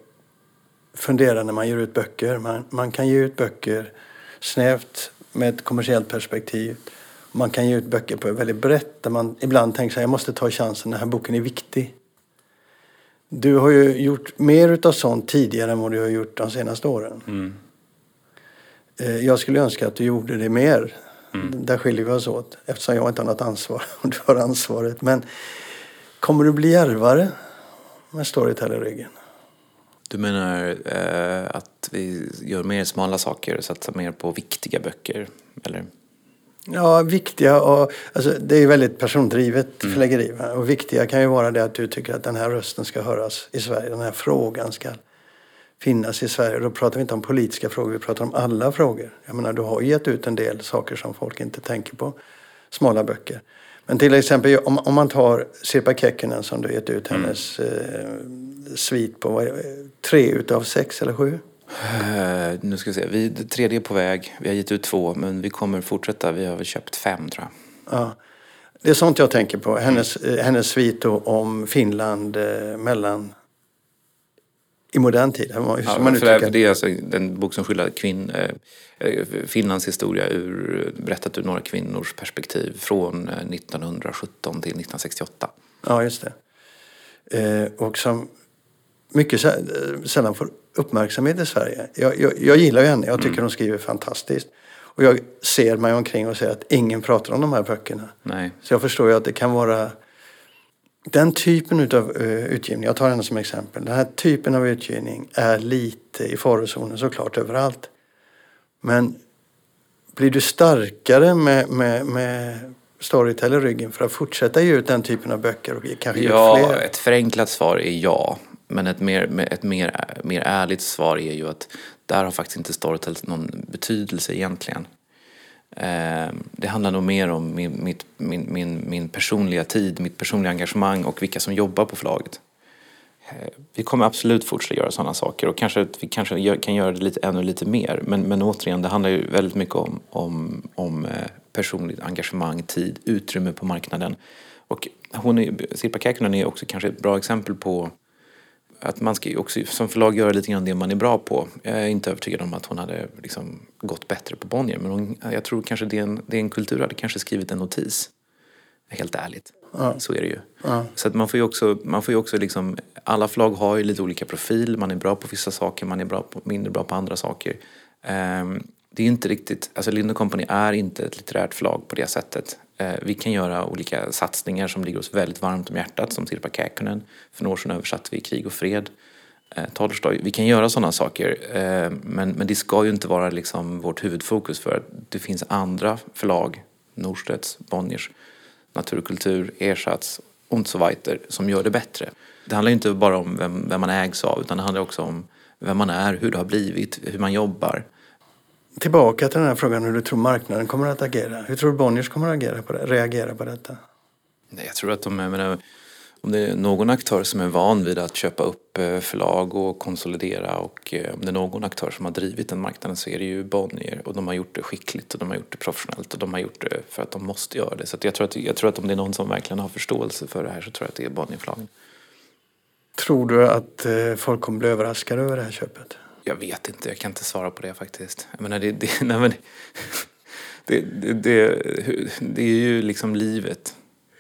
[0.94, 2.38] fundera när man ger ut böcker.
[2.38, 3.92] Man, man kan ge ut böcker
[4.40, 6.78] snävt med ett kommersiellt perspektiv.
[7.32, 10.34] Man kan ge ut böcker på väldigt brett där man ibland tänker sig jag måste
[10.34, 11.96] ta chansen, den här boken är viktig.
[13.30, 16.88] Du har ju gjort mer utav sånt tidigare än vad du har gjort de senaste
[16.88, 17.22] åren.
[17.28, 17.54] Mm.
[19.22, 20.94] Jag skulle önska att du gjorde det mer.
[21.34, 21.66] Mm.
[21.66, 25.02] Där skiljer vi oss åt eftersom jag inte har något ansvar och du har ansvaret.
[25.02, 25.26] Men
[26.20, 27.28] kommer du bli järvare
[28.10, 29.10] med Storytel i ryggen?
[30.10, 35.28] Du menar eh, att vi gör mer smala saker och satsar mer på viktiga böcker?
[35.64, 35.86] Eller?
[36.66, 39.94] Ja, viktiga och alltså, det är väldigt persondrivet mm.
[39.94, 40.34] förläggeri.
[40.56, 43.50] Och viktiga kan ju vara det att du tycker att den här rösten ska höras
[43.52, 43.90] i Sverige.
[43.90, 44.90] Den här frågan ska
[45.84, 46.60] finnas i Sverige.
[46.60, 49.10] Då pratar vi inte om politiska frågor, vi pratar om alla frågor.
[49.26, 52.14] Jag menar, du har gett ut en del saker som folk inte tänker på.
[52.70, 53.42] Smala böcker.
[53.86, 57.22] Men till exempel om, om man tar Sirpa Kekkonen som du gett ut, mm.
[57.22, 58.10] hennes eh,
[58.76, 59.48] svit på vad,
[60.10, 61.40] tre utav sex eller sju?
[61.74, 64.36] Uh, nu ska vi se, vi, tredje är på väg.
[64.40, 66.32] Vi har gett ut två men vi kommer fortsätta.
[66.32, 68.00] Vi har väl köpt fem tror jag.
[68.00, 68.16] Ja.
[68.82, 69.78] Det är sånt jag tänker på.
[69.78, 70.46] Hennes, mm.
[70.46, 73.34] hennes svit om Finland eh, mellan
[74.94, 75.52] i modern tid.
[75.54, 75.60] Ja,
[76.00, 78.50] man för det är alltså en bok som skildrar kvinn, eh,
[79.00, 85.50] eh, Finlands historia ur, berättat ur några kvinnors perspektiv från 1917 till 1968.
[85.88, 86.34] Ja, just det.
[87.40, 88.28] Eh, och som
[89.14, 89.42] mycket
[90.06, 91.88] sällan får uppmärksamhet i Sverige.
[91.96, 93.44] Jag, jag, jag gillar ju henne, jag tycker mm.
[93.44, 94.48] hon skriver fantastiskt.
[94.96, 98.10] Och jag ser mig omkring och ser att ingen pratar om de här böckerna.
[98.24, 98.52] Nej.
[98.62, 99.92] Så jag förstår ju att det kan vara
[101.04, 103.86] den typen av uh, utgivning, jag tar henne som exempel.
[103.86, 107.90] Den här typen av utgivning är lite i farozonen såklart överallt.
[108.82, 109.16] Men
[110.16, 112.60] blir du starkare med, med, med
[113.00, 116.58] Storytel i ryggen för att fortsätta ge ut den typen av böcker och kanske ja,
[116.58, 116.82] fler?
[116.82, 118.38] ett förenklat svar är ja.
[118.68, 121.68] Men ett, mer, ett mer, mer ärligt svar är ju att
[122.06, 124.88] där har faktiskt inte Storytel någon betydelse egentligen.
[125.76, 130.52] Ehm, det handlar nog mer om min, mitt, min, min, min personliga tid, mitt personliga
[130.52, 132.42] engagemang och vilka som jobbar på förlaget.
[133.30, 137.04] Ehm, vi kommer absolut fortsätta göra sådana saker och kanske vi kanske kan göra det
[137.04, 138.04] lite, ännu lite mer.
[138.08, 141.12] Men, men återigen, det handlar ju väldigt mycket om, om, om eh,
[141.54, 144.16] personligt engagemang, tid, utrymme på marknaden.
[144.68, 147.90] Och hon är, Sirpa Käkkinen är också kanske ett bra exempel på
[148.84, 151.48] att man ska också som förlag göra lite grann det man är bra på.
[151.64, 155.18] Jag är inte övertygad om att hon hade liksom gått bättre på Bonnier men hon,
[155.32, 158.10] jag tror kanske det är en, det är en kultur hade kanske skrivit en notis.
[158.90, 159.54] Helt ärligt.
[159.78, 160.00] Ja.
[160.00, 160.40] Så är det ju.
[160.64, 160.86] Ja.
[160.96, 163.84] Så att man får ju också, man får ju också liksom, alla förlag har ju
[163.84, 164.78] lite olika profil.
[164.78, 167.56] Man är bra på vissa saker, man är bra på, mindre bra på andra saker.
[168.42, 172.10] Um, det är inte riktigt, alltså Lind Company är inte ett litterärt förlag på det
[172.10, 172.60] sättet.
[172.84, 176.50] Eh, vi kan göra olika satsningar som ligger oss väldigt varmt om hjärtat som Sirpa
[176.50, 177.04] Käkkonen.
[177.32, 178.90] För några år sedan översatte vi Krig och fred.
[179.56, 180.22] Eh, Tolstoj.
[180.24, 184.04] Vi kan göra sådana saker eh, men, men det ska ju inte vara liksom vårt
[184.04, 186.64] huvudfokus för att det finns andra förlag,
[186.96, 188.10] Norstedts, Bonniers,
[188.74, 192.10] Natur och kultur, Ersatz och så weiter, som gör det bättre.
[192.46, 195.28] Det handlar inte bara om vem, vem man ägs av utan det handlar också om
[195.60, 197.84] vem man är, hur det har blivit, hur man jobbar.
[198.80, 201.42] Tillbaka till den här frågan hur du tror marknaden kommer att agera.
[201.42, 203.78] Hur tror du Bonniers kommer att agera på det, reagera på detta?
[204.50, 205.58] Jag tror att de, menar,
[206.22, 209.80] om det är någon aktör som är van vid att köpa upp eh, förlag och
[209.80, 213.20] konsolidera och eh, om det är någon aktör som har drivit den marknaden så är
[213.20, 216.14] det ju Bonnier och de har gjort det skickligt och de har gjort det professionellt
[216.14, 217.86] och de har gjort det för att de måste göra det.
[217.86, 220.28] Så jag, tror att, jag tror att om det är någon som verkligen har förståelse
[220.28, 221.68] för det här så tror jag att det är Bonnierförlagen.
[222.96, 225.98] Tror du att eh, folk kommer bli överraskade över det här köpet?
[226.24, 228.28] Jag vet inte, jag kan inte svara på det faktiskt.
[228.32, 229.34] Jag menar, det, det, nej men,
[230.66, 231.62] det, det, det,
[232.20, 233.76] det är ju liksom livet.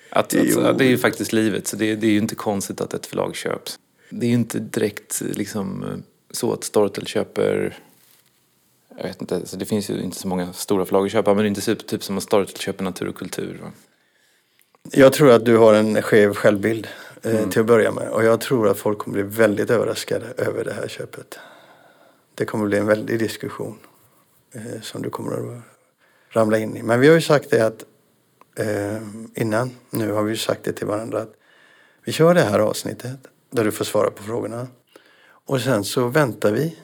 [0.09, 2.93] Att, att, det är ju faktiskt livet, så det, det är ju inte konstigt att
[2.93, 3.79] ett förlag köps.
[4.09, 5.85] Det är ju inte direkt liksom
[6.31, 7.79] så att Storytel köper
[8.97, 11.43] jag vet inte, alltså det finns ju inte så många stora förlag att köpa men
[11.43, 13.59] det är inte typ, typ som att Storytel köper natur och kultur.
[13.61, 13.71] Va?
[14.91, 16.87] Jag tror att du har en skev självbild
[17.23, 17.49] eh, mm.
[17.49, 20.73] till att börja med och jag tror att folk kommer bli väldigt överraskade över det
[20.73, 21.39] här köpet
[22.35, 23.77] det kommer bli en väldig diskussion
[24.53, 25.63] eh, som du kommer att
[26.29, 26.83] ramla in i.
[26.83, 27.85] Men vi har ju sagt det att
[28.55, 29.01] eh,
[29.35, 31.33] innan, nu har vi ju sagt det till varandra att
[32.05, 33.19] vi kör det här avsnittet
[33.49, 34.67] där du får svara på frågorna.
[35.45, 36.77] Och sen så väntar vi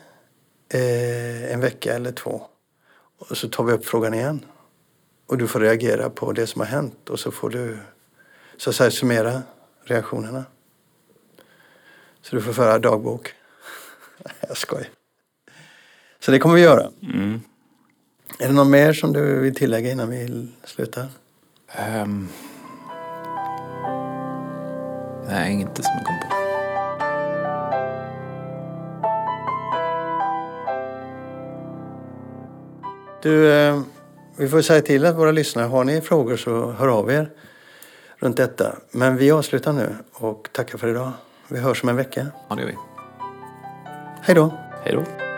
[0.74, 2.42] eh, en vecka eller två.
[3.18, 4.46] Och så tar vi upp frågan igen.
[5.28, 7.78] och du får reagera på det som har hänt och så får du
[8.58, 9.42] så att säga summera
[9.84, 10.46] reaktionerna.
[12.22, 13.34] Så du får föra dagbok.
[14.48, 14.99] Jag skojar.
[16.20, 16.88] Så det kommer vi göra.
[17.04, 17.42] Mm.
[18.40, 21.08] Är det något mer som du vill tillägga innan vi slutar?
[21.72, 22.28] Ehm.
[25.28, 26.36] nej, inte som jag kom på.
[33.22, 33.82] Du, eh,
[34.38, 37.30] vi får säga till att våra lyssnare, har ni frågor så hör av er
[38.18, 38.76] runt detta.
[38.92, 41.12] Men vi avslutar nu och tackar för idag.
[41.48, 42.28] Vi hörs om en vecka.
[42.50, 42.76] Ja, det gör vi.
[44.22, 44.54] Hej då!
[44.84, 45.29] Hej då.